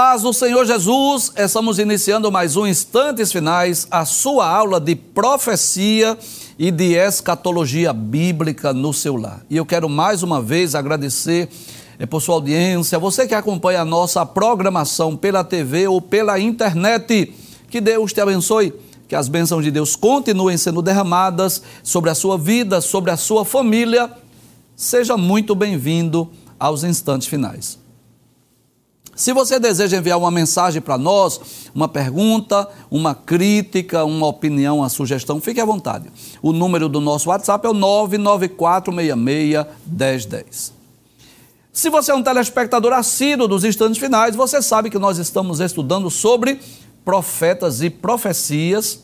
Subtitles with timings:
[0.00, 6.16] Paz do Senhor Jesus, estamos iniciando mais um Instantes Finais, a sua aula de profecia
[6.56, 9.44] e de escatologia bíblica no seu lar.
[9.50, 11.48] E eu quero mais uma vez agradecer
[11.98, 17.34] eh, por sua audiência, você que acompanha a nossa programação pela TV ou pela internet.
[17.68, 18.72] Que Deus te abençoe,
[19.08, 23.44] que as bênçãos de Deus continuem sendo derramadas sobre a sua vida, sobre a sua
[23.44, 24.08] família.
[24.76, 27.87] Seja muito bem-vindo aos Instantes Finais.
[29.18, 31.40] Se você deseja enviar uma mensagem para nós,
[31.74, 36.08] uma pergunta, uma crítica, uma opinião, uma sugestão, fique à vontade.
[36.40, 40.70] O número do nosso WhatsApp é o 994661010.
[41.72, 46.08] Se você é um telespectador assíduo dos instantes finais, você sabe que nós estamos estudando
[46.10, 46.60] sobre
[47.04, 49.02] profetas e profecias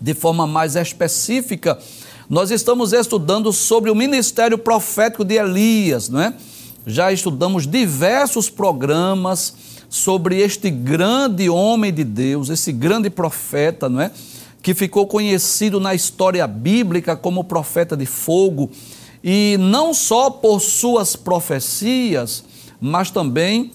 [0.00, 1.76] de forma mais específica.
[2.30, 6.32] Nós estamos estudando sobre o ministério profético de Elias, não é?
[6.86, 9.54] Já estudamos diversos programas
[9.88, 14.10] sobre este grande homem de Deus, esse grande profeta, não é?
[14.62, 18.70] Que ficou conhecido na história bíblica como profeta de fogo,
[19.22, 22.44] e não só por suas profecias,
[22.80, 23.70] mas também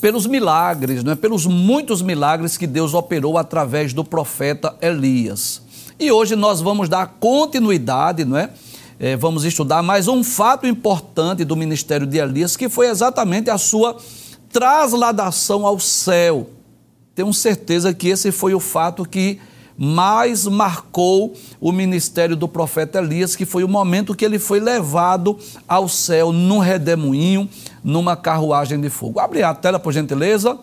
[0.00, 1.14] pelos milagres, não é?
[1.14, 5.60] pelos muitos milagres que Deus operou através do profeta Elias.
[5.98, 8.50] E hoje nós vamos dar continuidade, não é?
[9.02, 13.56] É, vamos estudar mais um fato importante do ministério de Elias, que foi exatamente a
[13.56, 13.96] sua
[14.52, 16.50] trasladação ao céu.
[17.14, 19.40] Tenho certeza que esse foi o fato que
[19.74, 25.38] mais marcou o ministério do profeta Elias, que foi o momento que ele foi levado
[25.66, 27.48] ao céu num redemoinho,
[27.82, 29.18] numa carruagem de fogo.
[29.18, 30.58] Abre a tela, por gentileza.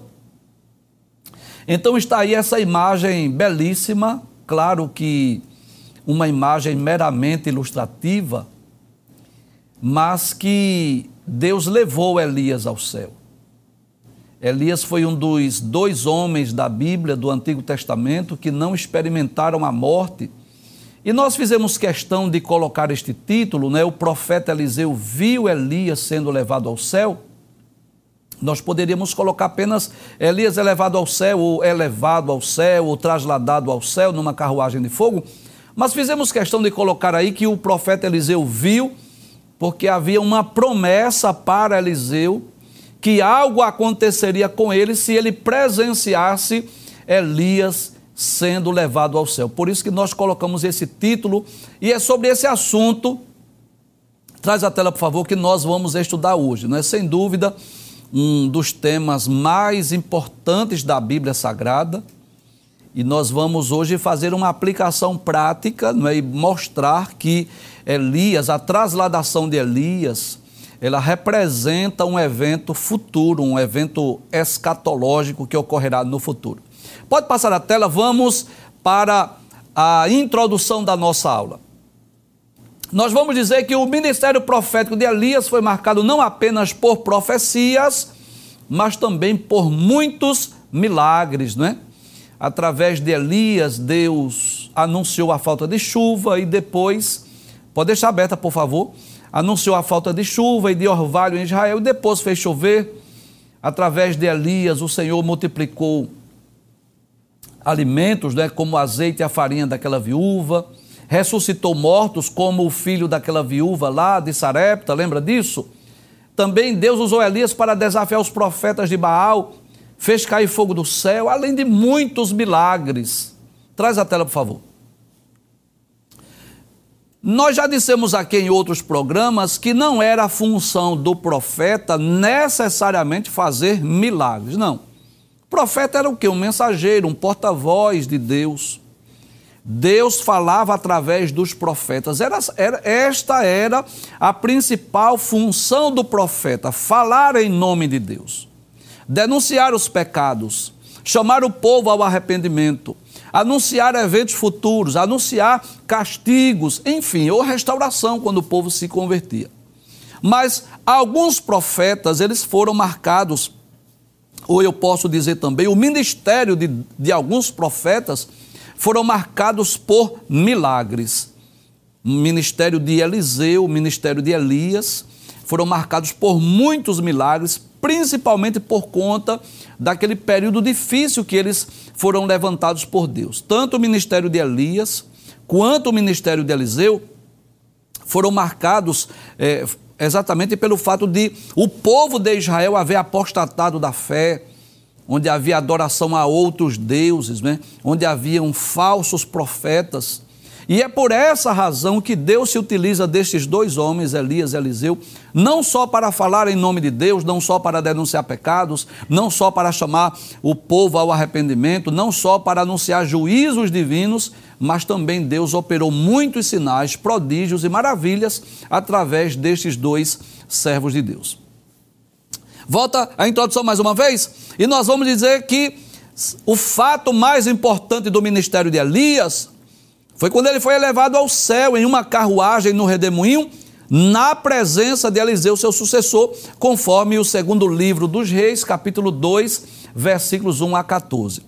[1.67, 5.41] Então está aí essa imagem belíssima, claro que
[6.07, 8.47] uma imagem meramente ilustrativa,
[9.81, 13.11] mas que Deus levou Elias ao céu.
[14.41, 19.71] Elias foi um dos dois homens da Bíblia do Antigo Testamento que não experimentaram a
[19.71, 20.31] morte.
[21.03, 23.83] E nós fizemos questão de colocar este título, né?
[23.83, 27.23] O profeta Eliseu viu Elias sendo levado ao céu.
[28.41, 33.81] Nós poderíamos colocar apenas Elias elevado ao céu, ou elevado ao céu, ou trasladado ao
[33.81, 35.23] céu numa carruagem de fogo,
[35.77, 38.93] mas fizemos questão de colocar aí que o profeta Eliseu viu,
[39.59, 42.47] porque havia uma promessa para Eliseu
[42.99, 46.67] que algo aconteceria com ele se ele presenciasse
[47.07, 49.47] Elias sendo levado ao céu.
[49.47, 51.45] Por isso que nós colocamos esse título
[51.79, 53.19] e é sobre esse assunto.
[54.41, 56.81] Traz a tela, por favor, que nós vamos estudar hoje, não é?
[56.81, 57.55] Sem dúvida,
[58.11, 62.03] um dos temas mais importantes da Bíblia Sagrada
[62.97, 66.15] e nós vamos hoje fazer uma aplicação prática é?
[66.15, 67.47] e mostrar que
[67.85, 70.39] Elias, a trasladação de Elias,
[70.81, 76.59] ela representa um evento futuro, um evento escatológico que ocorrerá no futuro.
[77.07, 78.47] Pode passar a tela, vamos
[78.81, 79.29] para
[79.75, 81.59] a introdução da nossa aula.
[82.91, 88.11] Nós vamos dizer que o ministério profético de Elias foi marcado não apenas por profecias,
[88.67, 91.77] mas também por muitos milagres, não é?
[92.39, 97.25] Através de Elias, Deus anunciou a falta de chuva e depois,
[97.73, 98.91] pode deixar aberta, por favor,
[99.31, 103.03] anunciou a falta de chuva e de orvalho em Israel e depois fez chover.
[103.61, 106.09] Através de Elias, o Senhor multiplicou
[107.65, 110.67] alimentos, né, como o azeite e a farinha daquela viúva,
[111.07, 115.67] ressuscitou mortos, como o filho daquela viúva lá de Sarepta, lembra disso?
[116.35, 119.53] Também Deus usou Elias para desafiar os profetas de Baal
[119.97, 123.35] fez cair fogo do céu, além de muitos milagres.
[123.75, 124.61] Traz a tela, por favor.
[127.21, 133.29] Nós já dissemos aqui em outros programas que não era a função do profeta necessariamente
[133.29, 134.75] fazer milagres, não.
[135.43, 136.27] O profeta era o quê?
[136.27, 138.79] Um mensageiro, um porta-voz de Deus.
[139.63, 142.21] Deus falava através dos profetas.
[142.21, 143.83] Era, era, esta era
[144.19, 148.47] a principal função do profeta, falar em nome de Deus
[149.07, 150.73] denunciar os pecados,
[151.03, 152.95] chamar o povo ao arrependimento,
[153.31, 159.49] anunciar eventos futuros, anunciar castigos, enfim, ou restauração quando o povo se convertia.
[160.21, 163.51] Mas alguns profetas, eles foram marcados,
[164.47, 168.27] ou eu posso dizer também, o ministério de, de alguns profetas
[168.75, 171.33] foram marcados por milagres.
[172.03, 175.05] Ministério de Eliseu, ministério de Elias,
[175.45, 179.39] foram marcados por muitos milagres, principalmente por conta
[179.79, 183.41] daquele período difícil que eles foram levantados por Deus.
[183.41, 185.05] Tanto o ministério de Elias
[185.47, 187.01] quanto o ministério de Eliseu
[188.05, 189.09] foram marcados,
[189.39, 189.65] é,
[189.99, 194.43] exatamente pelo fato de o povo de Israel haver apostatado da fé,
[195.07, 197.59] onde havia adoração a outros deuses, né?
[197.83, 200.21] onde haviam falsos profetas.
[200.69, 204.97] E é por essa razão que Deus se utiliza destes dois homens, Elias e Eliseu,
[205.33, 209.49] não só para falar em nome de Deus, não só para denunciar pecados, não só
[209.49, 215.53] para chamar o povo ao arrependimento, não só para anunciar juízos divinos, mas também Deus
[215.53, 221.39] operou muitos sinais, prodígios e maravilhas através destes dois servos de Deus.
[222.67, 224.29] Volta a introdução mais uma vez,
[224.59, 225.77] e nós vamos dizer que
[226.45, 229.55] o fato mais importante do ministério de Elias
[230.17, 233.49] foi quando ele foi elevado ao céu em uma carruagem no redemoinho,
[233.89, 239.63] na presença de Eliseu, seu sucessor, conforme o segundo livro dos Reis, capítulo 2,
[239.95, 241.41] versículos 1 a 14.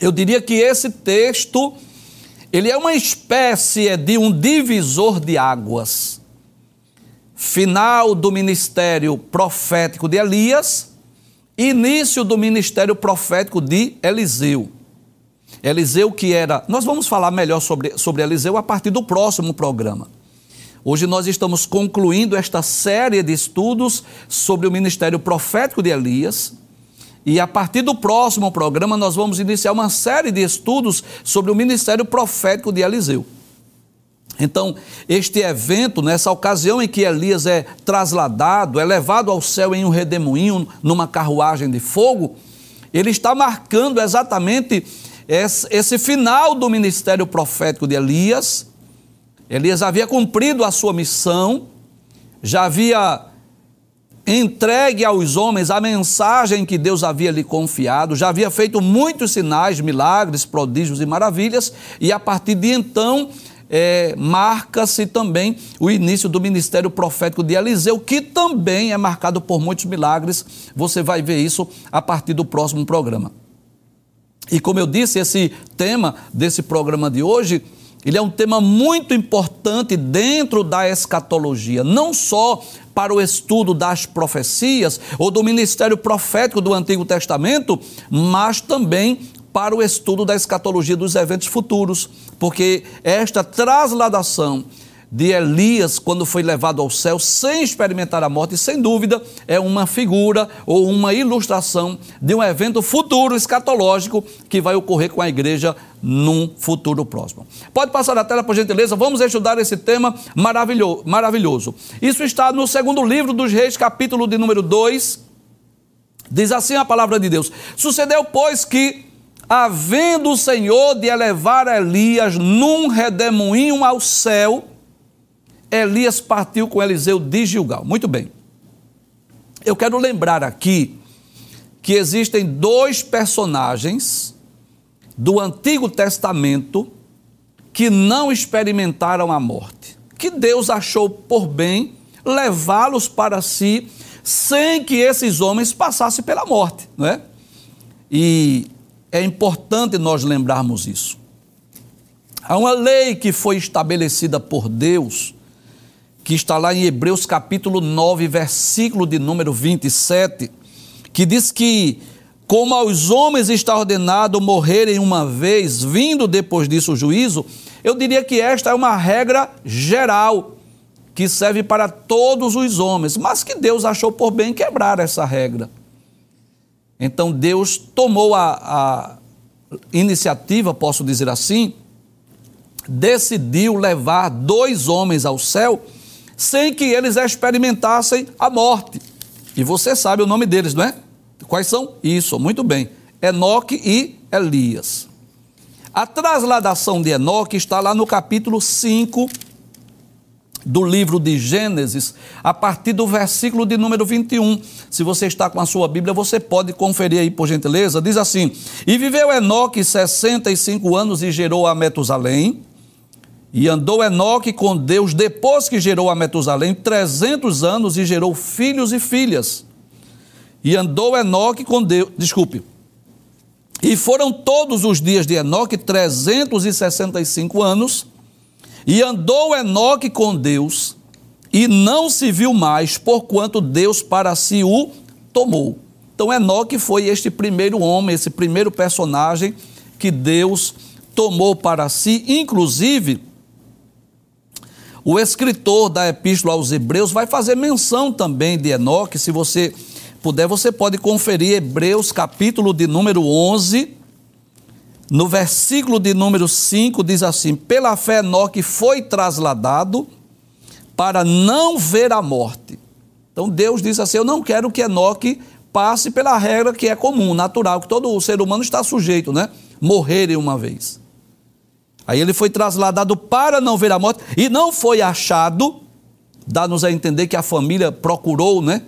[0.00, 1.74] Eu diria que esse texto,
[2.52, 6.20] ele é uma espécie de um divisor de águas.
[7.34, 10.92] Final do ministério profético de Elias,
[11.58, 14.70] início do ministério profético de Eliseu.
[15.62, 16.64] Eliseu que era.
[16.68, 20.08] Nós vamos falar melhor sobre, sobre Eliseu a partir do próximo programa.
[20.82, 26.54] Hoje nós estamos concluindo esta série de estudos sobre o ministério profético de Elias.
[27.26, 31.54] E a partir do próximo programa nós vamos iniciar uma série de estudos sobre o
[31.54, 33.26] ministério profético de Eliseu.
[34.38, 34.74] Então,
[35.06, 39.90] este evento, nessa ocasião em que Elias é trasladado, é levado ao céu em um
[39.90, 42.36] redemoinho, numa carruagem de fogo,
[42.92, 44.84] ele está marcando exatamente
[45.32, 48.66] esse, final do ministério profético de Elias.
[49.48, 51.68] Elias havia cumprido a sua missão,
[52.42, 53.26] já havia
[54.26, 59.80] entregue aos homens a mensagem que Deus havia lhe confiado, já havia feito muitos sinais,
[59.80, 63.30] milagres, prodígios e maravilhas, e a partir de então
[63.68, 69.60] é, marca-se também o início do ministério profético de Eliseu, que também é marcado por
[69.60, 70.44] muitos milagres.
[70.74, 73.39] Você vai ver isso a partir do próximo programa.
[74.50, 77.62] E como eu disse, esse tema desse programa de hoje,
[78.04, 82.62] ele é um tema muito importante dentro da escatologia, não só
[82.94, 87.78] para o estudo das profecias ou do ministério profético do Antigo Testamento,
[88.10, 89.20] mas também
[89.52, 92.08] para o estudo da escatologia dos eventos futuros,
[92.38, 94.64] porque esta trasladação
[95.10, 99.86] de Elias quando foi levado ao céu sem experimentar a morte, sem dúvida, é uma
[99.86, 105.74] figura ou uma ilustração de um evento futuro escatológico que vai ocorrer com a igreja
[106.00, 107.46] num futuro próximo.
[107.74, 110.14] Pode passar a tela, por gentileza, vamos estudar esse tema
[111.04, 111.74] maravilhoso.
[112.00, 115.28] Isso está no segundo livro dos Reis, capítulo de número 2.
[116.30, 119.06] Diz assim a palavra de Deus: Sucedeu, pois, que
[119.48, 124.69] havendo o Senhor de elevar Elias num redemoinho ao céu,
[125.70, 127.84] Elias partiu com Eliseu de Gilgal.
[127.84, 128.30] Muito bem.
[129.64, 130.98] Eu quero lembrar aqui
[131.82, 134.34] que existem dois personagens
[135.16, 136.90] do Antigo Testamento
[137.72, 143.88] que não experimentaram a morte, que Deus achou por bem levá-los para si
[144.22, 147.20] sem que esses homens passassem pela morte, não é?
[148.10, 148.66] E
[149.10, 151.18] é importante nós lembrarmos isso.
[152.42, 155.34] Há uma lei que foi estabelecida por Deus
[156.30, 160.48] que está lá em Hebreus capítulo 9, versículo de número 27,
[161.12, 162.00] que diz que,
[162.46, 167.44] como aos homens está ordenado morrerem uma vez, vindo depois disso o juízo,
[167.82, 170.54] eu diria que esta é uma regra geral
[171.16, 175.68] que serve para todos os homens, mas que Deus achou por bem quebrar essa regra.
[177.00, 179.18] Então Deus tomou a, a
[179.92, 181.74] iniciativa, posso dizer assim,
[182.88, 185.82] decidiu levar dois homens ao céu
[186.40, 188.98] sem que eles experimentassem a morte.
[189.54, 190.94] E você sabe o nome deles, não é?
[191.46, 191.96] Quais são?
[192.02, 192.88] Isso, muito bem.
[193.20, 195.06] Enoque e Elias.
[195.92, 199.28] A trasladação de Enoque está lá no capítulo 5
[200.64, 204.62] do livro de Gênesis, a partir do versículo de número 21.
[204.88, 208.00] Se você está com a sua Bíblia, você pode conferir aí, por gentileza.
[208.00, 208.50] Diz assim:
[208.86, 212.62] E viveu Enoque 65 anos e gerou a Metusalém.
[213.52, 218.92] E andou Enoque com Deus depois que gerou a Metusalém 300 anos e gerou filhos
[218.92, 219.64] e filhas.
[220.62, 222.62] E andou Enoque com Deus, desculpe.
[223.82, 228.06] E foram todos os dias de Enoque 365 anos.
[228.86, 230.96] E andou Enoque com Deus
[231.52, 234.90] e não se viu mais, porquanto Deus para si o
[235.32, 235.78] tomou.
[236.14, 239.54] Então Enoque foi este primeiro homem, esse primeiro personagem
[239.98, 240.74] que Deus
[241.14, 243.29] tomou para si, inclusive
[245.04, 249.18] o escritor da Epístola aos Hebreus vai fazer menção também de Enoque.
[249.18, 249.74] Se você
[250.22, 253.96] puder, você pode conferir Hebreus, capítulo de número 11.
[255.10, 260.06] No versículo de número 5 diz assim: Pela fé Enoque foi trasladado
[260.94, 262.78] para não ver a morte.
[263.32, 265.40] Então Deus diz assim: Eu não quero que Enoque
[265.72, 269.48] passe pela regra que é comum, natural, que todo ser humano está sujeito, né?
[269.80, 270.99] Morrer uma vez.
[272.10, 275.76] Aí ele foi trasladado para não ver a morte e não foi achado.
[276.44, 278.82] Dá-nos a entender que a família procurou, né?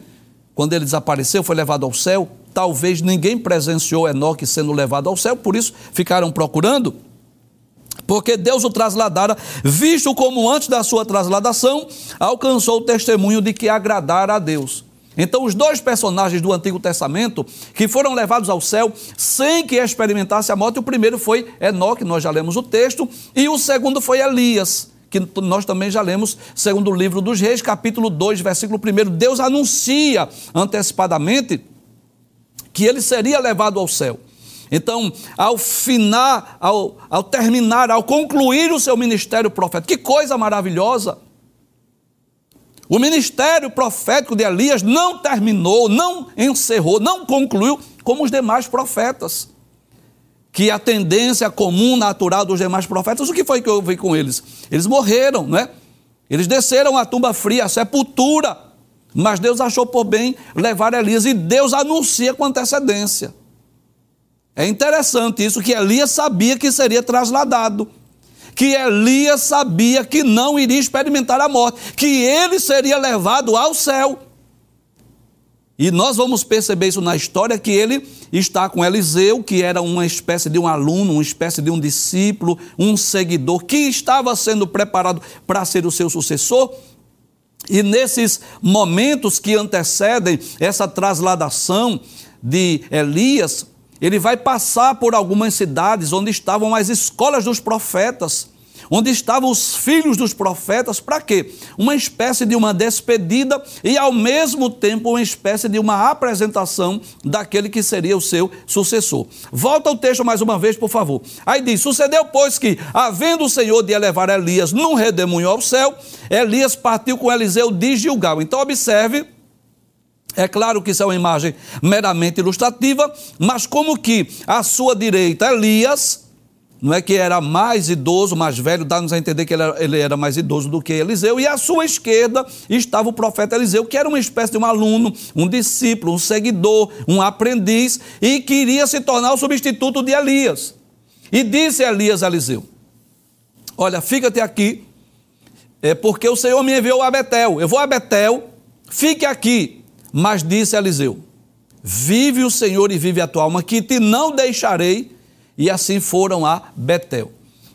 [0.56, 2.28] Quando ele desapareceu, foi levado ao céu.
[2.52, 6.96] Talvez ninguém presenciou Enoque sendo levado ao céu, por isso ficaram procurando.
[8.08, 11.86] Porque Deus o trasladara, visto como antes da sua trasladação,
[12.18, 14.84] alcançou o testemunho de que agradara a Deus.
[15.16, 20.50] Então, os dois personagens do Antigo Testamento que foram levados ao céu sem que experimentasse
[20.50, 24.20] a morte, o primeiro foi Enoque, nós já lemos o texto, e o segundo foi
[24.20, 29.10] Elias, que nós também já lemos, segundo o livro dos Reis, capítulo 2, versículo 1.
[29.10, 31.60] Deus anuncia antecipadamente
[32.72, 34.18] que ele seria levado ao céu.
[34.70, 41.18] Então, ao final, ao, ao terminar, ao concluir o seu ministério profético, que coisa maravilhosa!
[42.92, 49.48] O ministério profético de Elias não terminou, não encerrou, não concluiu como os demais profetas.
[50.52, 54.42] Que a tendência comum, natural dos demais profetas, o que foi que houve com eles?
[54.70, 55.70] Eles morreram, não é?
[56.28, 58.58] Eles desceram a tumba fria, a sepultura.
[59.14, 63.34] Mas Deus achou por bem levar Elias e Deus anuncia com antecedência.
[64.54, 67.88] É interessante isso que Elias sabia que seria trasladado
[68.54, 74.18] que Elias sabia que não iria experimentar a morte, que ele seria levado ao céu.
[75.78, 80.06] E nós vamos perceber isso na história que ele está com Eliseu, que era uma
[80.06, 85.20] espécie de um aluno, uma espécie de um discípulo, um seguidor que estava sendo preparado
[85.46, 86.72] para ser o seu sucessor.
[87.68, 92.00] E nesses momentos que antecedem essa trasladação
[92.42, 93.66] de Elias,
[94.02, 98.50] ele vai passar por algumas cidades onde estavam as escolas dos profetas,
[98.90, 101.52] onde estavam os filhos dos profetas, para quê?
[101.78, 107.68] Uma espécie de uma despedida e, ao mesmo tempo, uma espécie de uma apresentação daquele
[107.68, 109.26] que seria o seu sucessor.
[109.52, 111.22] Volta ao texto mais uma vez, por favor.
[111.46, 115.94] Aí diz: Sucedeu, pois, que, havendo o Senhor de elevar Elias num redemoinho ao céu,
[116.28, 118.42] Elias partiu com Eliseu de Gilgal.
[118.42, 119.24] Então, observe
[120.36, 125.52] é claro que isso é uma imagem meramente ilustrativa, mas como que à sua direita
[125.52, 126.24] Elias,
[126.80, 129.98] não é que era mais idoso, mais velho, dá-nos a entender que ele era, ele
[129.98, 133.96] era, mais idoso do que Eliseu, e à sua esquerda estava o profeta Eliseu, que
[133.96, 139.00] era uma espécie de um aluno, um discípulo, um seguidor, um aprendiz, e queria se
[139.00, 140.74] tornar o substituto de Elias.
[141.30, 142.64] E disse Elias a Eliseu:
[143.76, 144.84] Olha, fica-te aqui,
[145.80, 147.60] é porque o Senhor me enviou a Betel.
[147.60, 148.50] Eu vou a Betel,
[148.90, 149.81] fique aqui,
[150.12, 151.18] mas disse Eliseu:
[151.82, 155.10] Vive o Senhor e vive a tua alma, que te não deixarei.
[155.56, 157.30] E assim foram a Betel.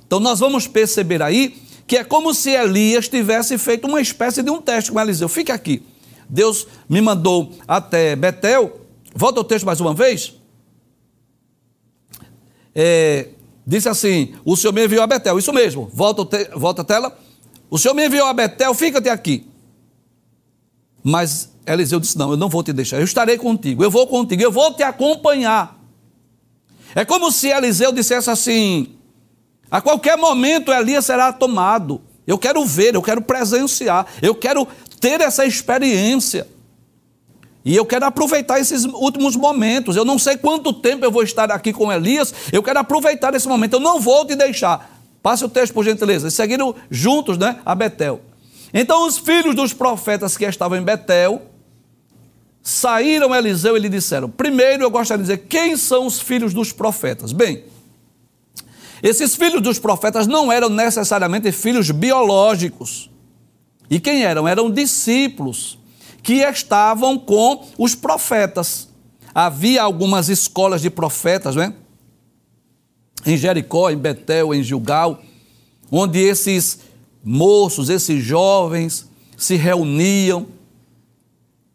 [0.06, 4.50] Então nós vamos perceber aí que é como se Elias tivesse feito uma espécie de
[4.50, 5.29] um teste com Eliseu.
[5.29, 5.84] Fica aqui.
[6.27, 8.82] Deus me mandou até Betel.
[9.15, 10.34] Volta o texto mais uma vez.
[12.75, 13.29] É,
[13.65, 15.39] disse assim: O Senhor me enviou a Betel.
[15.39, 15.89] Isso mesmo.
[15.94, 16.25] Volta,
[16.56, 17.17] volta a tela.
[17.70, 19.48] O Senhor me enviou a Betel, fica-te aqui.
[21.03, 24.41] Mas Eliseu disse: Não, eu não vou te deixar, eu estarei contigo, eu vou contigo,
[24.41, 25.77] eu vou te acompanhar.
[26.95, 28.95] É como se Eliseu dissesse assim:
[29.69, 32.01] a qualquer momento Elias será tomado.
[32.25, 34.67] Eu quero ver, eu quero presenciar, eu quero
[35.00, 36.47] ter essa experiência.
[37.63, 39.95] E eu quero aproveitar esses últimos momentos.
[39.95, 43.47] Eu não sei quanto tempo eu vou estar aqui com Elias, eu quero aproveitar esse
[43.47, 43.74] momento.
[43.74, 44.97] Eu não vou te deixar.
[45.21, 46.29] Passe o texto, por gentileza.
[46.29, 48.21] Seguiram juntos né, a Betel.
[48.74, 51.41] Então, os filhos dos profetas que estavam em Betel
[52.67, 56.74] saíram Eliseu e lhe disseram: Primeiro eu gostaria de dizer quem são os filhos dos
[56.74, 57.31] profetas.
[57.31, 57.63] Bem,
[59.01, 63.09] esses filhos dos profetas não eram necessariamente filhos biológicos.
[63.89, 64.45] E quem eram?
[64.45, 65.79] Eram discípulos
[66.21, 68.89] que estavam com os profetas.
[69.33, 71.74] Havia algumas escolas de profetas, né?
[73.25, 75.21] Em Jericó, em Betel, em Gilgal,
[75.89, 76.79] onde esses
[77.24, 80.56] moços, esses jovens se reuniam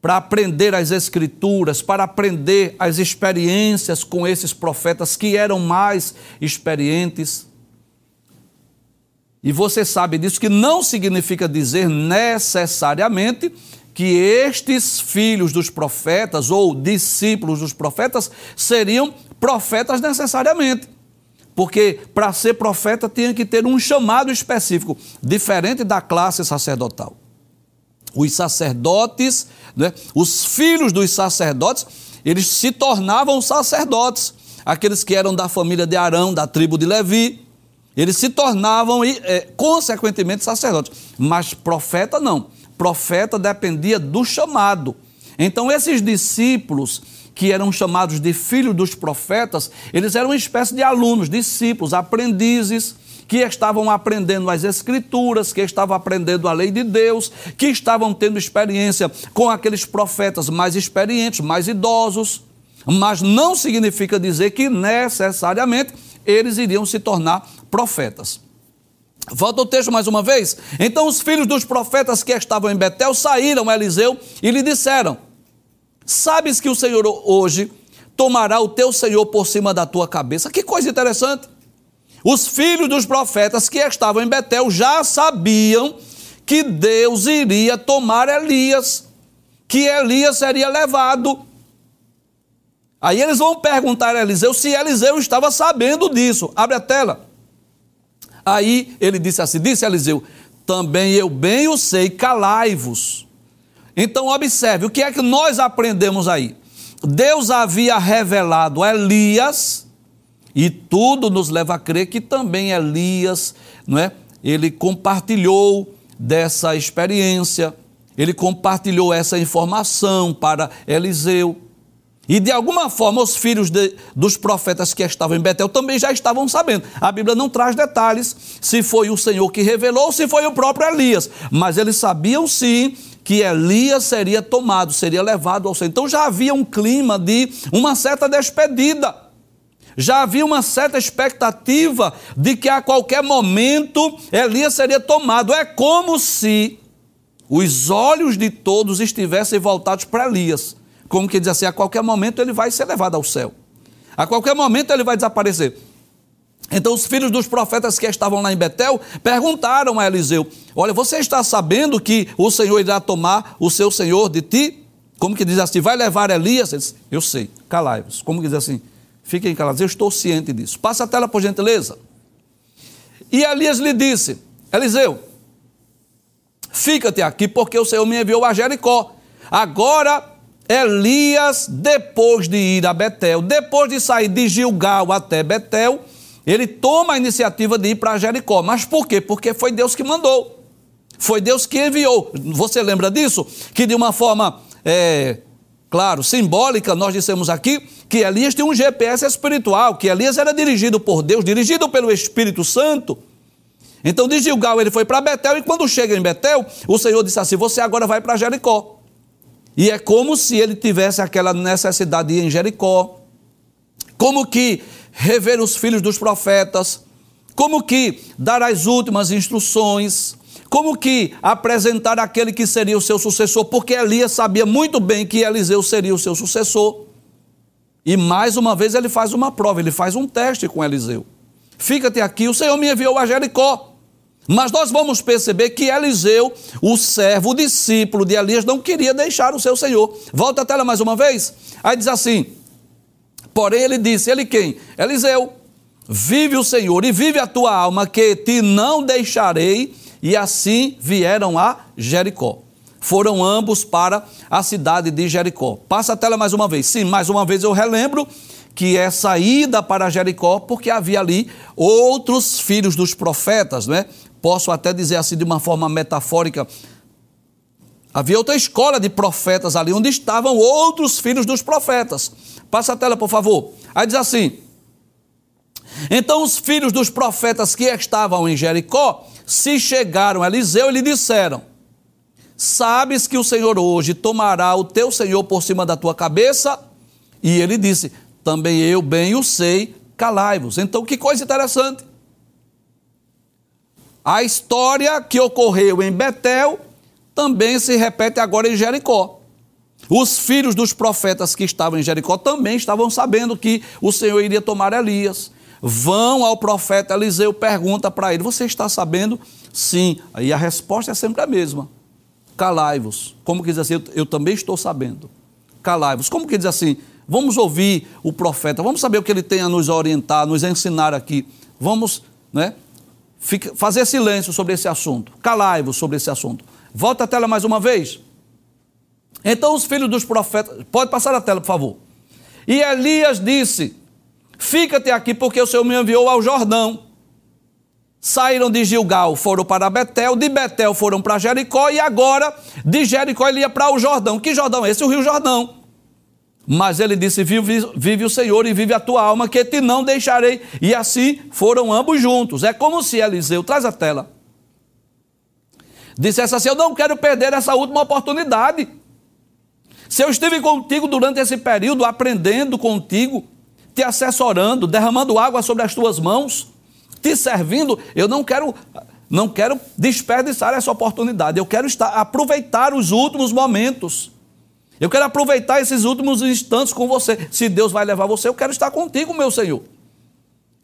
[0.02, 7.47] para aprender as Escrituras, para aprender as experiências com esses profetas que eram mais experientes.
[9.40, 13.52] E você sabe disso, que não significa dizer necessariamente
[13.94, 20.88] que estes filhos dos profetas ou discípulos dos profetas seriam profetas necessariamente.
[21.54, 27.21] porque para ser profeta tinha que ter um chamado específico, diferente da classe sacerdotal.
[28.14, 31.87] Os sacerdotes, né, os filhos dos sacerdotes,
[32.25, 34.35] eles se tornavam sacerdotes.
[34.64, 37.40] Aqueles que eram da família de Arão, da tribo de Levi,
[37.97, 40.92] eles se tornavam, é, consequentemente, sacerdotes.
[41.19, 42.47] Mas profeta não.
[42.78, 44.97] Profeta dependia do chamado.
[45.38, 47.02] Então, esses discípulos,
[47.35, 52.95] que eram chamados de filhos dos profetas, eles eram uma espécie de alunos, discípulos, aprendizes,
[53.32, 58.38] que estavam aprendendo as Escrituras, que estavam aprendendo a lei de Deus, que estavam tendo
[58.38, 62.44] experiência com aqueles profetas mais experientes, mais idosos.
[62.84, 65.94] Mas não significa dizer que necessariamente
[66.26, 68.38] eles iriam se tornar profetas.
[69.30, 70.58] Volta o texto mais uma vez.
[70.78, 75.16] Então os filhos dos profetas que estavam em Betel saíram a Eliseu e lhe disseram:
[76.04, 77.72] Sabes que o Senhor hoje
[78.14, 80.50] tomará o teu Senhor por cima da tua cabeça?
[80.50, 81.51] Que coisa interessante.
[82.24, 85.96] Os filhos dos profetas que estavam em Betel já sabiam
[86.46, 89.08] que Deus iria tomar Elias,
[89.66, 91.44] que Elias seria levado.
[93.00, 96.52] Aí eles vão perguntar a Eliseu se Eliseu estava sabendo disso.
[96.54, 97.28] Abre a tela.
[98.44, 100.22] Aí ele disse assim: Disse Eliseu,
[100.64, 103.26] também eu bem o sei, calai-vos.
[103.96, 106.56] Então observe, o que é que nós aprendemos aí?
[107.02, 109.86] Deus havia revelado a Elias
[110.54, 113.54] e tudo nos leva a crer que também Elias,
[113.87, 114.12] não é?
[114.42, 117.75] Ele compartilhou dessa experiência,
[118.16, 121.56] ele compartilhou essa informação para Eliseu.
[122.28, 126.12] E de alguma forma os filhos de, dos profetas que estavam em Betel também já
[126.12, 126.85] estavam sabendo.
[127.00, 130.53] A Bíblia não traz detalhes se foi o Senhor que revelou ou se foi o
[130.53, 135.90] próprio Elias, mas eles sabiam sim que Elias seria tomado, seria levado ao Senhor.
[135.90, 139.32] Então já havia um clima de uma certa despedida.
[139.96, 145.52] Já havia uma certa expectativa de que a qualquer momento Elias seria tomado.
[145.52, 146.78] É como se
[147.48, 150.76] os olhos de todos estivessem voltados para Elias.
[151.09, 153.52] Como que diz assim, a qualquer momento ele vai ser levado ao céu.
[154.16, 155.76] A qualquer momento ele vai desaparecer.
[156.70, 161.18] Então os filhos dos profetas que estavam lá em Betel perguntaram a Eliseu: Olha, você
[161.18, 164.87] está sabendo que o Senhor irá tomar o seu Senhor de ti?
[165.18, 165.81] Como que diz assim?
[165.81, 166.72] Vai levar Elias?
[166.72, 168.22] Ele disse, Eu sei, calai-vos.
[168.22, 168.81] Como que diz assim?
[169.33, 170.79] Fiquem calados, eu estou ciente disso.
[170.79, 171.99] Passa a tela, por gentileza.
[173.33, 174.37] E Elias lhe disse:
[174.71, 175.21] Eliseu,
[176.71, 179.16] fica-te aqui, porque o Senhor me enviou a Jericó.
[179.51, 180.23] Agora,
[180.68, 186.01] Elias, depois de ir a Betel, depois de sair de Gilgal até Betel,
[186.47, 188.62] ele toma a iniciativa de ir para Jericó.
[188.62, 189.18] Mas por quê?
[189.18, 190.62] Porque foi Deus que mandou.
[191.18, 192.31] Foi Deus que enviou.
[192.35, 193.47] Você lembra disso?
[193.73, 195.38] Que de uma forma, é,
[195.92, 197.78] claro, simbólica, nós dissemos aqui
[198.09, 202.64] que Elias tinha um GPS espiritual, que Elias era dirigido por Deus, dirigido pelo Espírito
[202.64, 203.18] Santo.
[204.02, 207.38] Então de Gilgal ele foi para Betel e quando chega em Betel, o Senhor disse
[207.38, 209.00] assim: Você agora vai para Jericó.
[209.76, 213.20] E é como se ele tivesse aquela necessidade de ir em Jericó.
[214.16, 217.02] Como que rever os filhos dos profetas,
[217.55, 220.37] como que dar as últimas instruções,
[220.72, 225.40] como que apresentar aquele que seria o seu sucessor, porque Elias sabia muito bem que
[225.40, 227.08] Eliseu seria o seu sucessor.
[228.06, 231.26] E mais uma vez ele faz uma prova, ele faz um teste com Eliseu.
[231.76, 233.92] Fica-te aqui, o Senhor me enviou a Jericó.
[234.48, 239.54] Mas nós vamos perceber que Eliseu, o servo, o discípulo de Elias, não queria deixar
[239.54, 240.16] o seu Senhor.
[240.32, 241.52] Volta a tela mais uma vez.
[241.85, 242.46] Aí diz assim:
[243.52, 244.78] Porém, ele disse: Ele quem?
[244.96, 245.52] Eliseu.
[246.08, 250.00] Vive o Senhor e vive a tua alma, que te não deixarei.
[250.22, 252.61] E assim vieram a Jericó.
[253.00, 255.76] Foram ambos para a cidade de Jericó.
[255.88, 256.87] Passa a tela mais uma vez.
[256.87, 258.26] Sim, mais uma vez eu relembro
[258.74, 264.06] que é saída para Jericó, porque havia ali outros filhos dos profetas, né?
[264.40, 266.66] Posso até dizer assim de uma forma metafórica.
[268.14, 272.30] Havia outra escola de profetas ali, onde estavam outros filhos dos profetas.
[272.70, 273.72] Passa a tela, por favor.
[273.94, 274.58] Aí diz assim:
[276.11, 281.02] Então os filhos dos profetas que estavam em Jericó se chegaram a Eliseu e lhe
[281.02, 281.62] disseram:
[282.57, 286.78] Sabes que o Senhor hoje tomará o teu Senhor por cima da tua cabeça?
[287.42, 288.12] E ele disse:
[288.44, 290.78] Também eu bem o sei, calai-vos.
[290.78, 292.05] Então, que coisa interessante.
[294.24, 296.78] A história que ocorreu em Betel
[297.35, 299.40] também se repete agora em Jericó.
[300.09, 304.61] Os filhos dos profetas que estavam em Jericó também estavam sabendo que o Senhor iria
[304.61, 305.50] tomar Elias.
[305.85, 309.38] Vão ao profeta Eliseu, pergunta para ele: Você está sabendo?
[309.73, 310.18] Sim.
[310.33, 311.88] Aí a resposta é sempre a mesma:
[312.57, 313.35] Calai-vos.
[313.42, 313.95] Como que diz assim?
[313.95, 315.29] Eu, eu também estou sabendo.
[315.83, 316.29] Calai-vos.
[316.29, 316.97] Como que diz assim?
[317.27, 321.14] Vamos ouvir o profeta, vamos saber o que ele tem a nos orientar, nos ensinar
[321.14, 321.47] aqui.
[321.81, 322.75] Vamos né,
[323.38, 326.64] fica, fazer silêncio sobre esse assunto, calai-vos sobre esse assunto.
[326.95, 328.21] Volta a tela mais uma vez.
[329.45, 331.97] Então os filhos dos profetas, pode passar a tela, por favor.
[332.66, 333.97] E Elias disse:
[334.62, 337.07] Fica-te aqui, porque o Senhor me enviou ao Jordão.
[338.20, 343.48] Saíram de Gilgal, foram para Betel, de Betel foram para Jericó, e agora de Jericó
[343.48, 344.38] ele ia para o Jordão.
[344.38, 344.87] Que Jordão?
[344.87, 345.83] Esse é o Rio Jordão.
[346.64, 350.05] Mas ele disse: vive, vive, o Senhor e vive a tua alma, que te não
[350.05, 350.62] deixarei.
[350.81, 352.62] E assim foram ambos juntos.
[352.62, 354.31] É como se Eliseu, traz a tela,
[356.16, 358.88] dissesse assim: Eu não quero perder essa última oportunidade.
[360.09, 363.48] Se eu estive contigo durante esse período, aprendendo contigo,
[363.94, 366.68] te assessorando, derramando água sobre as tuas mãos,
[367.20, 368.74] te servindo, eu não quero
[369.28, 371.59] não quero desperdiçar essa oportunidade.
[371.59, 374.31] Eu quero estar aproveitar os últimos momentos.
[375.00, 377.48] Eu quero aproveitar esses últimos instantes com você.
[377.50, 379.83] Se Deus vai levar você, eu quero estar contigo, meu Senhor.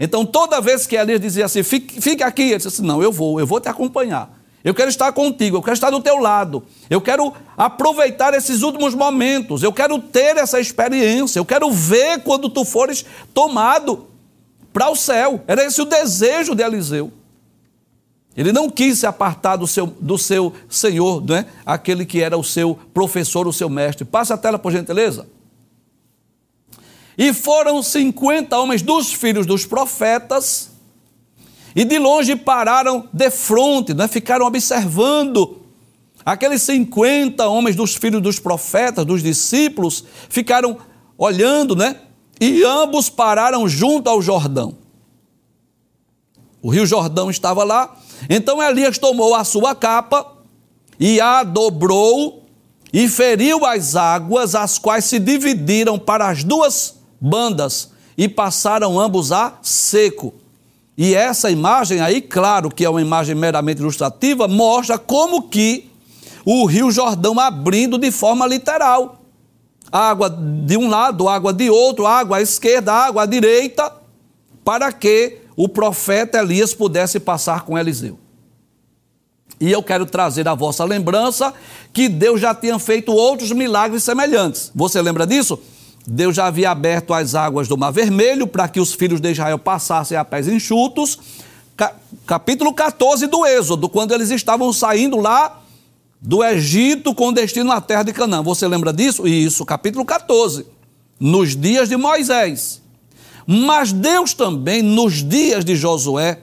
[0.00, 3.12] Então, toda vez que Elias dizia assim, fique, fique aqui, ele disse assim, não, eu
[3.12, 4.37] vou, eu vou te acompanhar.
[4.64, 6.64] Eu quero estar contigo, eu quero estar do teu lado.
[6.90, 9.62] Eu quero aproveitar esses últimos momentos.
[9.62, 11.38] Eu quero ter essa experiência.
[11.38, 14.08] Eu quero ver quando tu fores tomado
[14.72, 15.42] para o céu.
[15.46, 17.12] Era esse o desejo de Eliseu.
[18.36, 21.46] Ele não quis se apartar do seu, do seu Senhor, não é?
[21.66, 24.04] aquele que era o seu professor, o seu mestre.
[24.04, 25.26] Passa a tela, por gentileza.
[27.16, 30.70] E foram 50 homens dos filhos dos profetas
[31.78, 34.08] e de longe pararam de frente, né?
[34.08, 35.58] ficaram observando.
[36.26, 40.76] Aqueles 50 homens dos filhos dos profetas, dos discípulos, ficaram
[41.16, 42.00] olhando, né?
[42.40, 44.76] E ambos pararam junto ao Jordão.
[46.60, 47.96] O rio Jordão estava lá.
[48.28, 50.32] Então Elias tomou a sua capa
[50.98, 52.42] e a dobrou
[52.92, 59.30] e feriu as águas, as quais se dividiram para as duas bandas e passaram ambos
[59.30, 60.34] a seco.
[61.00, 65.88] E essa imagem aí, claro que é uma imagem meramente ilustrativa, mostra como que
[66.44, 69.22] o Rio Jordão abrindo de forma literal.
[69.92, 73.92] Água de um lado, água de outro, água à esquerda, água à direita,
[74.64, 78.18] para que o profeta Elias pudesse passar com Eliseu.
[79.60, 81.54] E eu quero trazer à vossa lembrança
[81.92, 84.72] que Deus já tinha feito outros milagres semelhantes.
[84.74, 85.60] Você lembra disso?
[86.10, 89.58] Deus já havia aberto as águas do Mar Vermelho para que os filhos de Israel
[89.58, 91.18] passassem a pés enxutos.
[92.26, 95.60] Capítulo 14 do Êxodo, quando eles estavam saindo lá
[96.18, 98.42] do Egito com destino à terra de Canaã.
[98.42, 99.28] Você lembra disso?
[99.28, 100.66] Isso, capítulo 14.
[101.20, 102.80] Nos dias de Moisés.
[103.46, 106.40] Mas Deus também, nos dias de Josué,